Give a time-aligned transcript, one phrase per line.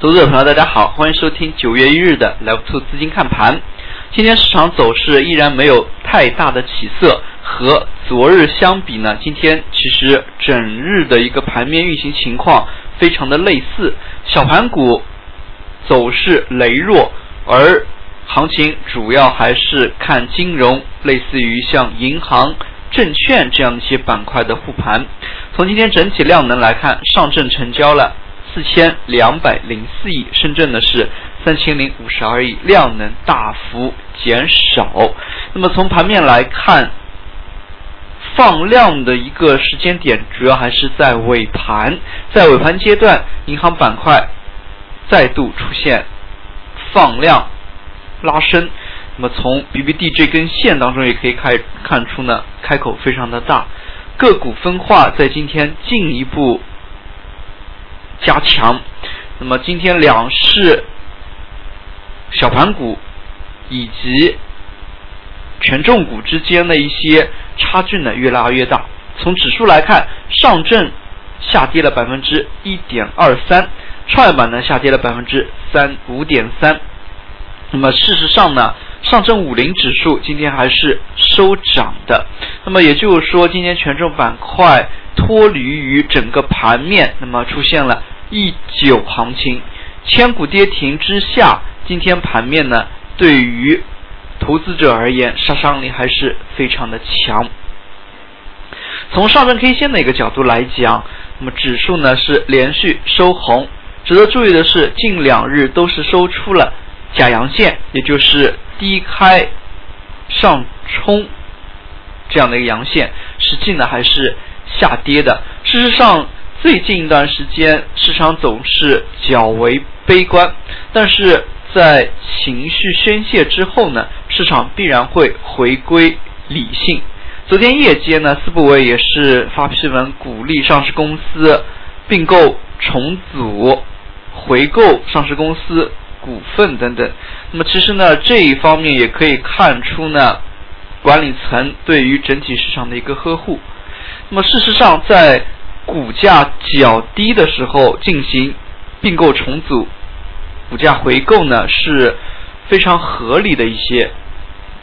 [0.00, 3.60] 投资者朋友，大家好，欢迎收听九月一日的 Live Two 资金看盘。
[4.12, 13.92] 今天市场走势依然没有太大的起色，和昨日相比呢，今天其实整日的一个盘面运行情况非常的类似，
[14.24, 15.02] 小盘股
[15.88, 17.10] 走势羸弱，
[17.44, 17.84] 而
[18.26, 22.54] 行情主要还是看金融，类似于像银行、
[22.92, 25.04] 证券这样一些板块的护盘。
[25.56, 28.14] 从今天整体量能来看，上证成交了。
[28.54, 31.08] 四千两百零四亿，深圳呢是
[31.44, 34.90] 三千零五十二亿，量能大幅减少。
[35.52, 36.90] 那么从盘面来看，
[38.34, 41.98] 放量的一个时间点主要还是在尾盘，
[42.32, 44.28] 在尾盘阶段，银行板块
[45.08, 46.04] 再度出现
[46.92, 47.48] 放量
[48.22, 48.70] 拉升。
[49.16, 53.66] 那么从 BBD 这根线当中也可以看看出呢，开口非常的大，
[54.16, 56.60] 个股分化在今天进一步。
[58.20, 58.80] 加强，
[59.38, 60.84] 那么今天两市
[62.32, 62.98] 小盘股
[63.68, 64.36] 以及
[65.60, 68.84] 权重股之间的一些差距呢越拉越大。
[69.18, 70.90] 从指数来看，上证
[71.40, 73.68] 下跌了百分之一点二三，
[74.08, 76.80] 创业板呢下跌了百分之三五点三。
[77.70, 82.26] 那么事实上呢，上证五零指数今天还是收涨的。
[82.64, 84.88] 那么也就是说，今天权重板块。
[85.16, 89.62] 脱离于整个盘面，那么出现了一九行情，
[90.04, 93.82] 千股跌停之下，今天盘面呢，对于
[94.40, 97.48] 投资者而言杀伤力还是非常的强。
[99.12, 101.04] 从上证 K 线的一个角度来讲，
[101.38, 103.68] 那么指数呢是连续收红，
[104.04, 106.72] 值得注意的是，近两日都是收出了
[107.14, 109.48] 假阳线，也就是低开
[110.28, 111.26] 上冲
[112.28, 114.36] 这样的一个阳线，实际呢还是。
[114.78, 115.42] 下跌的。
[115.64, 116.28] 事实上，
[116.60, 120.52] 最近一段时间市场总是较为悲观，
[120.92, 122.10] 但是在
[122.42, 127.00] 情绪宣泄之后呢，市场必然会回归理性。
[127.46, 131.64] 昨天夜间呢，四部委也是发批文鼓励上市公司
[132.08, 133.80] 并购重组、
[134.32, 137.08] 回购上市公司股份等等。
[137.52, 140.38] 那么其实呢，这一方面也可以看出呢，
[141.02, 143.60] 管理层对于整体市场的一个呵护。
[144.30, 145.44] 那么事实上，在
[145.88, 148.54] 股价较低的时候进行
[149.00, 149.88] 并购重组、
[150.68, 152.14] 股价回购呢，是
[152.68, 154.10] 非常合理的一些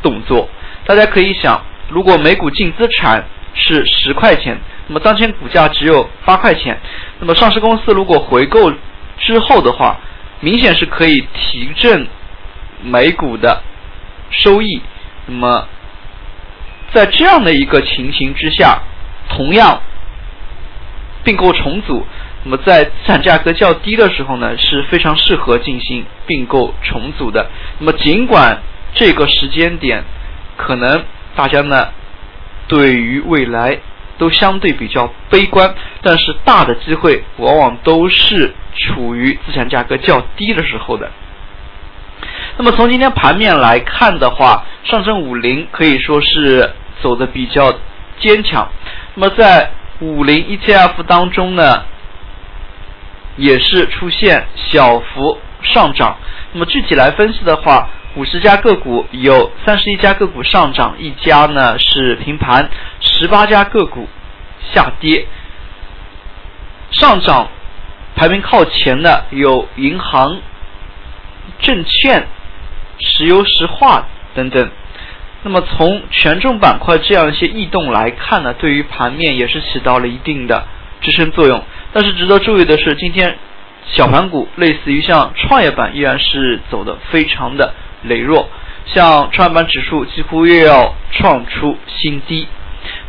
[0.00, 0.48] 动作。
[0.86, 6.78] 大家可以想，如果每股净资产是十块钱，那么当前股价只有八块钱，
[7.18, 8.72] 那么上市公司如果回购
[9.18, 9.98] 之后的话，
[10.38, 12.06] 明显是可以提振
[12.80, 13.60] 每股的
[14.30, 14.80] 收益。
[15.26, 15.66] 那么
[16.92, 18.78] 在这样的一个情形之下，
[19.28, 19.82] 同样，
[21.24, 22.06] 并购重组，
[22.44, 27.50] 那么在资产价格较低的时候呢，是非常适合进行并购重组的。
[27.78, 28.58] 那么尽管
[28.94, 30.04] 这个时间点
[30.56, 31.88] 可能大家呢
[32.68, 33.78] 对于未来
[34.18, 41.10] 都相对比较悲观，但是大的机会往往都是处于资产价格较低的时候的。
[42.56, 47.74] 那么从今天盘面来看的话，上证五零可以说是走的比较
[48.20, 48.68] 坚强。
[49.14, 49.70] 那么在
[50.02, 51.84] 五零 ETF 当中呢，
[53.36, 56.16] 也是出现小幅上涨。
[56.52, 62.68] 那么具体来分析的话，五十家个股有三十一家个股上涨，一家呢是平盘，
[63.00, 64.08] 十八家个股
[64.74, 65.24] 下跌。
[66.90, 67.48] 上涨
[68.16, 70.40] 排名靠前的有银行、
[71.60, 72.26] 证券、
[72.98, 74.68] 石油石化等等。
[75.44, 80.64] 那么从权重板块这样一些异动来看呢，对于盘面也是起到了一定的
[81.00, 81.62] 支撑作用。
[81.92, 83.36] 但是值得注意的是，今天
[83.86, 87.74] 小盘股类似于像创业板依然是走的非常的
[88.06, 88.48] 羸弱，
[88.86, 92.46] 像创业板指数几乎又要创出新低。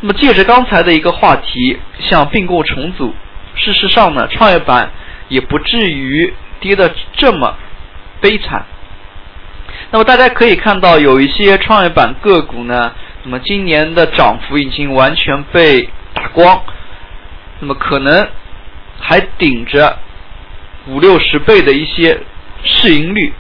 [0.02, 3.14] 那么借着刚才的一个话题，像并购重组，
[3.56, 4.90] 事实上呢，创业板
[5.30, 7.56] 也不至于跌得这么
[8.20, 8.66] 悲惨。
[9.92, 12.92] 那么大家可以看到，有一些创业板个股呢，
[13.24, 16.64] 那么今年的涨幅已经完全被打光，
[17.60, 18.28] 那么可能
[19.00, 20.00] 还顶着
[20.88, 22.20] 五六十倍的一些
[22.64, 23.32] 市盈率。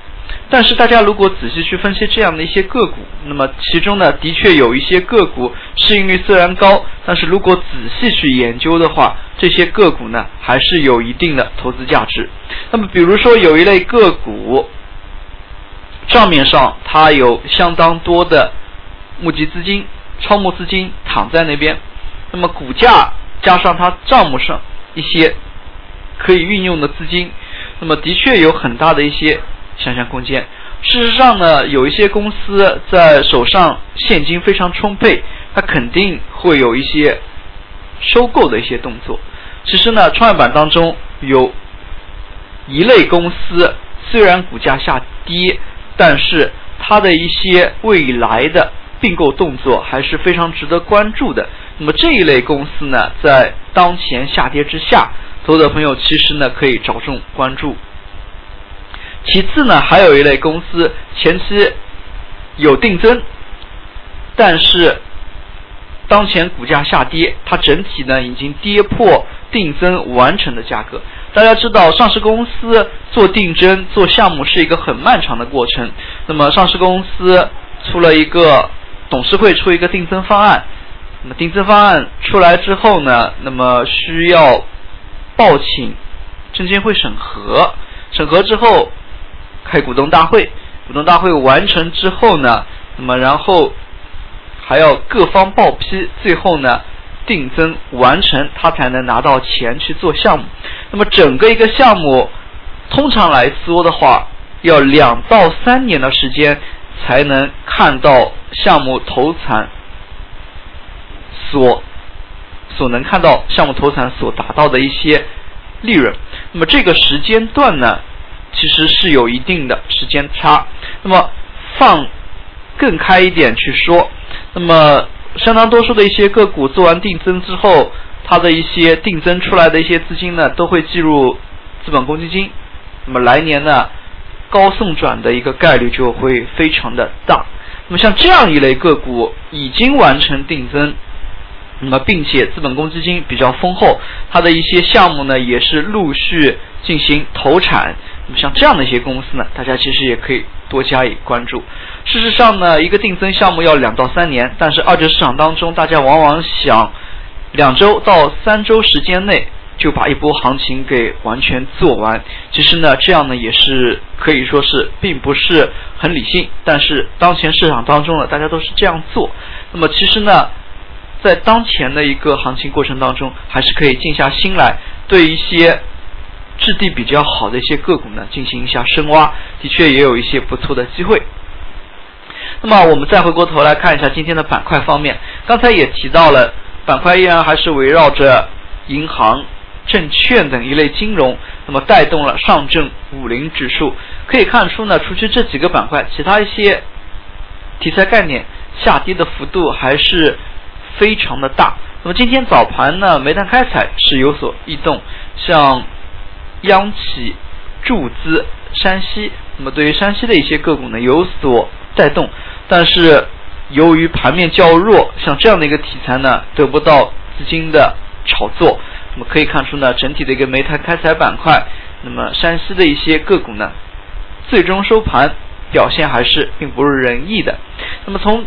[0.50, 7.62] 但是大家如果仔细去分析这样的一些个股，那么其中呢，的确有一些个股市盈率虽然高，但是如果仔
[8.00, 12.30] 细去研究的话，这些个股呢还是有一定的投资价值。
[12.70, 14.70] 那么比如说有一类个股。
[16.14, 18.52] 账面上它有相当多的
[19.20, 19.86] 募集资金、
[20.22, 21.78] 超募资金躺在那边，
[22.32, 23.12] 那么股价
[23.42, 24.62] 加上它账目上
[24.94, 25.36] 一些
[26.20, 27.32] 可以运用的资金，
[27.80, 29.40] 那么的确有很大的一些
[29.78, 30.48] 想象空间。
[30.84, 35.24] 事实上呢，有一些公司在手上现金非常充沛，
[35.56, 37.20] 它肯定会有一些
[38.00, 39.20] 收购的一些动作。
[39.64, 41.52] 其实呢，创业板当中有
[42.68, 43.76] 一类公司，
[44.12, 45.58] 虽然股价下跌，
[45.96, 51.48] 但是它的一些未来的并购动作还是非常值得关注的。
[51.78, 55.12] 那么这一类公司呢，在当前下跌之下，
[55.46, 57.76] 投资者朋友其实呢可以着重关注。
[59.26, 61.72] 其次呢，还有一类公司前期
[62.58, 63.22] 有定增，
[64.36, 65.00] 但是
[66.08, 71.02] 当前股价下跌，它整体呢已经跌破定增完成的价格。
[71.34, 75.92] 大家知道，上市公司做定增做项目是一个很漫长的过程。
[76.28, 77.50] 那么上市公司
[77.92, 78.70] 出了一个
[79.10, 80.64] 董事会出一个定增方案，
[81.24, 84.64] 那么定增方案出来之后呢，那么需要
[85.36, 85.96] 报请
[86.54, 87.74] 证监会审核，
[88.12, 88.92] 审核之后。
[89.66, 90.52] 开股东大会，
[90.88, 92.66] 股东大会完成之后呢，
[92.98, 93.72] 那么然后
[94.62, 96.82] 还要各方报批，最后呢
[97.26, 100.44] 定增完成，他才能拿到钱去做项目。
[100.94, 102.30] 那么整个一个项目，
[102.92, 104.28] 通常来说的话，
[104.62, 106.62] 要两到三年的时间
[107.02, 109.68] 才能看到项目投产
[111.50, 111.82] 所
[112.78, 115.26] 所能看到项目投产所达到的一些
[115.82, 116.14] 利润。
[116.52, 118.00] 那么这个时间段呢？
[118.56, 120.68] 其实是有一定的时间差。
[121.02, 121.28] 那么
[121.80, 122.06] 放
[122.78, 124.08] 更开一点去说，
[124.54, 125.08] 那么
[125.38, 127.92] 相当多数的一些个股做完定增之后，
[128.24, 131.38] 它的一些定增出来的一些资金呢，都会计入
[131.86, 132.50] 资本公积金。
[133.06, 133.90] 那么来年呢，
[134.50, 137.46] 高送转的一个概率就会非常的大。
[137.90, 140.94] 那么像这样一类个股已经完成定增，
[141.82, 144.00] 那么并且资本公积金比较丰厚，
[144.32, 147.96] 它的一些项目呢也是陆续进行投产。
[148.28, 151.62] 那么像这样的一些公司呢，大家其实也可以多加以关注。
[152.06, 156.94] 事实上呢，一个定增项目要两到三年，但是二级市场当中，大家往往想
[157.54, 159.48] 两周到三周时间内
[159.78, 162.24] 就把一波行情给完全做完。
[162.52, 166.48] 其实呢，这样呢也是可以说是并不是很理性。
[166.64, 169.32] 但是当前市场当中呢，大家都是这样做。
[169.72, 170.50] 那么其实呢，
[171.24, 174.78] 在当前的一个行情过程当中，还是可以静下心来，
[175.08, 175.80] 对一些。
[176.60, 181.20] 质地比较好的一些个股呢，进行一下深挖，的确也有一些不错的机会。
[182.62, 185.18] 那么我们再回过头来看一下今天的板块方面，
[185.48, 186.54] 刚才也提到了，
[186.86, 188.50] 板块依然还是围绕着
[188.88, 189.44] 银行、
[189.88, 193.94] 证券等一类金融，那么带动了上证五零指数。
[194.28, 196.84] 可以看出呢，除去这几个板块，其他一些
[197.80, 198.46] 题材概念
[198.84, 200.38] 下跌的幅度还是
[200.98, 201.76] 非常的大。
[202.04, 205.02] 那么今天早盘呢，煤炭开采是有所异动，
[205.36, 205.84] 像。
[206.64, 207.36] 央企
[207.82, 212.30] 注资山西，那么对于山西的一些个股呢有所带动，
[212.70, 213.28] 但是
[213.74, 218.80] 由于盘面较弱，像这样的一个题材呢得不到资金的炒作，
[219.14, 221.62] 那么可以看出呢整体的一个煤炭开采板块，
[222.04, 223.72] 那么山西的一些个股呢
[224.48, 225.36] 最终收盘
[225.72, 227.58] 表现还是并不是人意的。
[228.06, 228.46] 那么从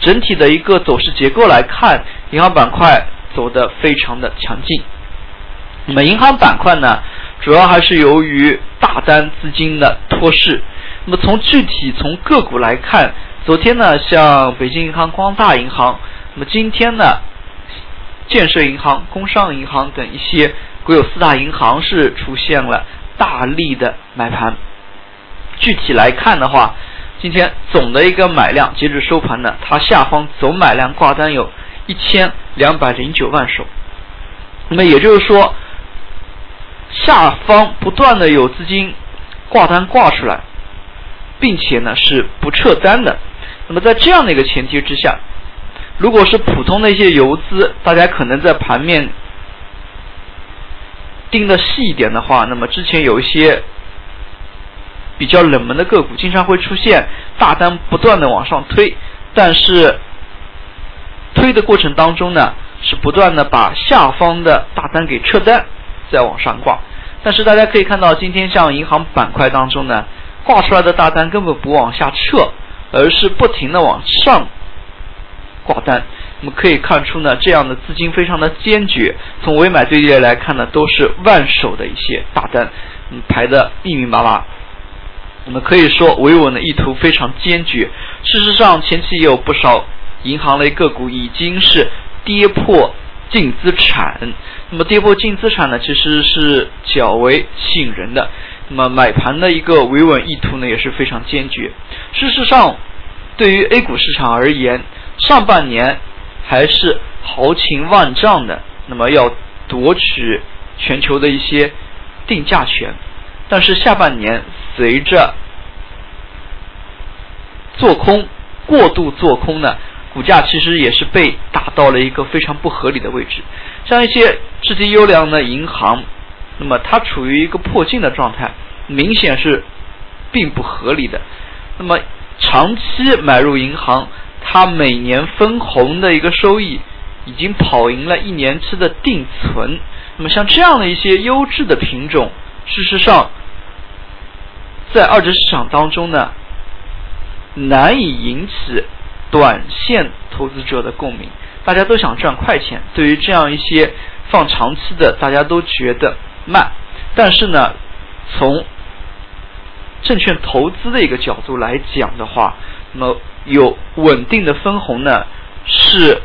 [0.00, 4.82] 整体的一个走势结构来看，银行板块走得非常的强劲。
[5.86, 7.02] 那么银行板块呢？
[7.40, 10.60] 主要还是由于大单资金的托市。
[11.04, 13.14] 那么从具体从个股来看，
[13.48, 15.98] 昨天呢，像北京银行、光大银行，
[16.34, 17.20] 那么今天呢，
[18.26, 22.84] 建设银行、工商银行等一些国有四大银行是出现了
[23.16, 24.54] 大力的买盘。
[25.56, 26.74] 具体来看的话，
[27.22, 31.50] 今天总的一个买量，截止收盘呢，它下方总买量挂单有
[31.86, 33.66] 一千两百零九万手。
[34.68, 35.54] 那么也就是说。
[36.90, 38.94] 下方不断的有资金
[39.48, 40.40] 挂单挂出来，
[41.40, 43.16] 并且呢是不撤单的。
[43.68, 45.18] 那么在这样的一个前提之下，
[45.98, 49.08] 如果是普通的一些游资，大家可能在盘面
[51.30, 53.62] 盯的细一点的话，那么之前有一些
[55.16, 57.06] 比较冷门的个股，经常会出现
[57.38, 58.96] 大单不断的往上推，
[59.34, 59.98] 但是
[61.34, 65.64] 推的过程当中呢，是不断的把下方的大单给撤单。
[66.10, 66.78] 再往上挂，
[67.22, 70.06] 但是大家可以看到，今天像银行板块当中呢，
[70.42, 72.50] 挂出来的大单根本不往下撤，
[72.92, 74.48] 而是不停的往上
[75.64, 76.02] 挂单。
[76.40, 79.14] 我们可以看出呢，这样的资金非常的坚决。
[79.42, 82.70] 从尾买对列来看呢，都是万手的一些大单，
[83.10, 84.44] 嗯，排的密密麻麻。
[85.44, 87.90] 我们可以说维稳的意图非常坚决。
[88.22, 89.84] 事实上，前期也有不少
[90.22, 91.90] 银行类个股已经是
[92.24, 92.94] 跌破。
[93.30, 94.18] 净资产，
[94.70, 98.30] 那么跌破净资产呢，其实是较为吸引人的。
[98.68, 101.72] 那么买盘的一个维稳意图呢也是非常坚决。
[102.12, 102.76] 事实上，
[103.36, 104.82] 对于 A 股市场而言，
[105.18, 105.98] 上半年
[106.46, 109.32] 还是豪情万丈的，那么要
[109.68, 110.40] 夺取
[110.76, 111.72] 全球的一些
[112.26, 112.94] 定价权。
[113.48, 114.42] 但是下半年
[114.76, 115.34] 随着
[117.78, 118.28] 做空
[118.66, 119.76] 过度做空呢，
[120.12, 123.40] 股价其实也是被打到了一个非常不合理的位置。
[123.86, 126.02] 像一些质地优良的银行，
[126.58, 128.52] 那么它处于一个破净的状态，
[128.86, 129.64] 明显是
[130.32, 131.20] 并不合理的。
[131.78, 131.98] 那么
[132.38, 132.82] 长期
[133.22, 134.08] 买入银行，
[134.42, 136.80] 它每年分红的一个收益
[137.24, 139.78] 已经跑赢了一年期的定存。
[140.16, 142.30] 那么像这样的一些优质的品种，
[142.66, 143.30] 事实上
[144.92, 146.32] 在二级市场当中呢，
[147.54, 148.84] 难以引起
[149.30, 151.28] 短线投资者的共鸣。
[151.64, 153.92] 大家都想赚快钱，对于这样一些
[154.30, 156.16] 放长期的，大家都觉得
[156.48, 156.72] 慢。
[157.14, 157.74] 但是呢，
[158.38, 158.64] 从
[160.02, 162.54] 证券投资的一个角度来讲的话，
[162.92, 165.26] 那么有稳定的分红呢，
[165.66, 166.22] 是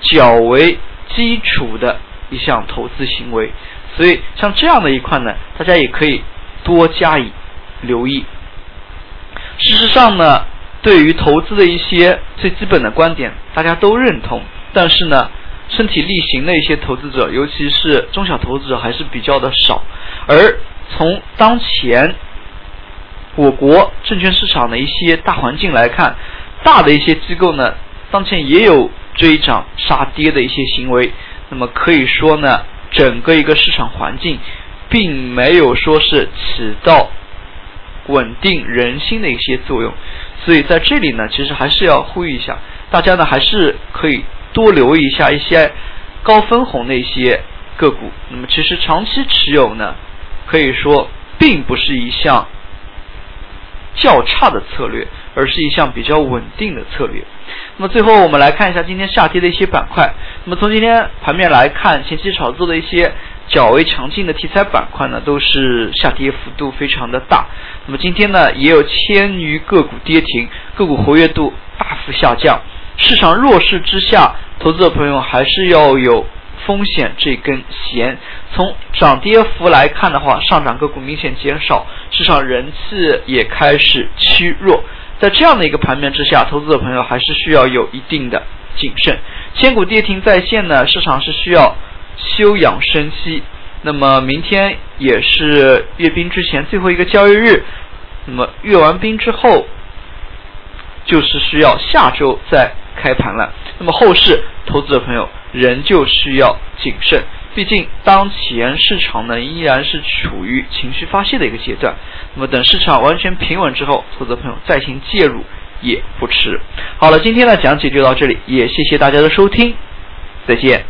[0.00, 0.78] 较为
[1.14, 1.98] 基础的
[2.30, 3.52] 一项投资行为。
[3.96, 6.22] 所以像这样的一块呢，大家也可以
[6.64, 7.30] 多加以
[7.82, 8.24] 留意。
[9.58, 10.44] 事实上呢，
[10.82, 14.42] 对于投资的一些最基本的观点，大家都认同。
[14.72, 15.30] 但是呢，
[15.68, 19.82] 身体力行的一些投资者，尤其是中小投资者，还是比较的少。
[20.26, 20.58] 而
[20.96, 22.14] 从当前
[23.36, 26.14] 我国证券市场的一些大环境来看，
[26.62, 27.74] 大的一些机构呢，
[28.10, 31.12] 当前也有追涨杀跌的一些行为。
[31.48, 34.38] 那么可以说呢，整个一个市场环境，
[34.88, 37.10] 并没有说是起到
[38.06, 39.92] 稳定人心的一些作用。
[40.44, 42.58] 所以在这里呢，其实还是要呼吁一下
[42.90, 45.70] 大家呢，还是可以多留意一下一些
[46.22, 47.42] 高分红的一些
[47.76, 48.10] 个股。
[48.30, 49.94] 那么其实长期持有呢，
[50.46, 52.48] 可以说并不是一项。
[53.96, 55.06] 较差的策略，
[55.36, 57.22] 而是一项比较稳定的策略。
[57.76, 60.12] 那么最后我们来看一下今天下跌的一些板块。
[60.44, 63.14] 那么从今天盘面来看，前期炒作的一些
[63.46, 67.46] 较为强劲的题材板块呢，都是下跌幅度非常的大。
[67.86, 72.60] 那么今天呢，也有千余个股跌停，个股活跃度大幅下降。
[73.04, 76.26] 市场弱势之下，投资者朋友还是要有。
[76.66, 78.16] 风险这根弦，
[78.54, 84.82] 从涨跌幅来看的话，上涨个股明显减少，市场人气也开始趋弱。
[85.20, 88.42] 在这样的一个盘面之下，投资者朋友还是需要有一定的
[88.76, 89.18] 谨慎。
[89.54, 91.76] 千股跌停在线呢，市场是需要
[92.16, 93.42] 休养生息。
[93.82, 97.62] 那么明天也是阅兵之前最后一个交易日，
[98.24, 99.66] 那么阅完兵之后，
[101.04, 103.52] 就是需要下周再开盘了。
[103.78, 105.28] 那么后市，投资者朋友。
[105.54, 107.22] 仍旧需要谨慎，
[107.54, 111.94] 毕竟当前市场呢依然是处于情绪发泄的一个阶段。
[112.34, 115.44] 那么等市场完全平稳之后，投资朋友再行介入
[115.80, 116.60] 也不迟。
[116.98, 119.76] 好了，今天的讲解就到这里，也谢谢大家的收听，
[120.48, 120.84] 再见。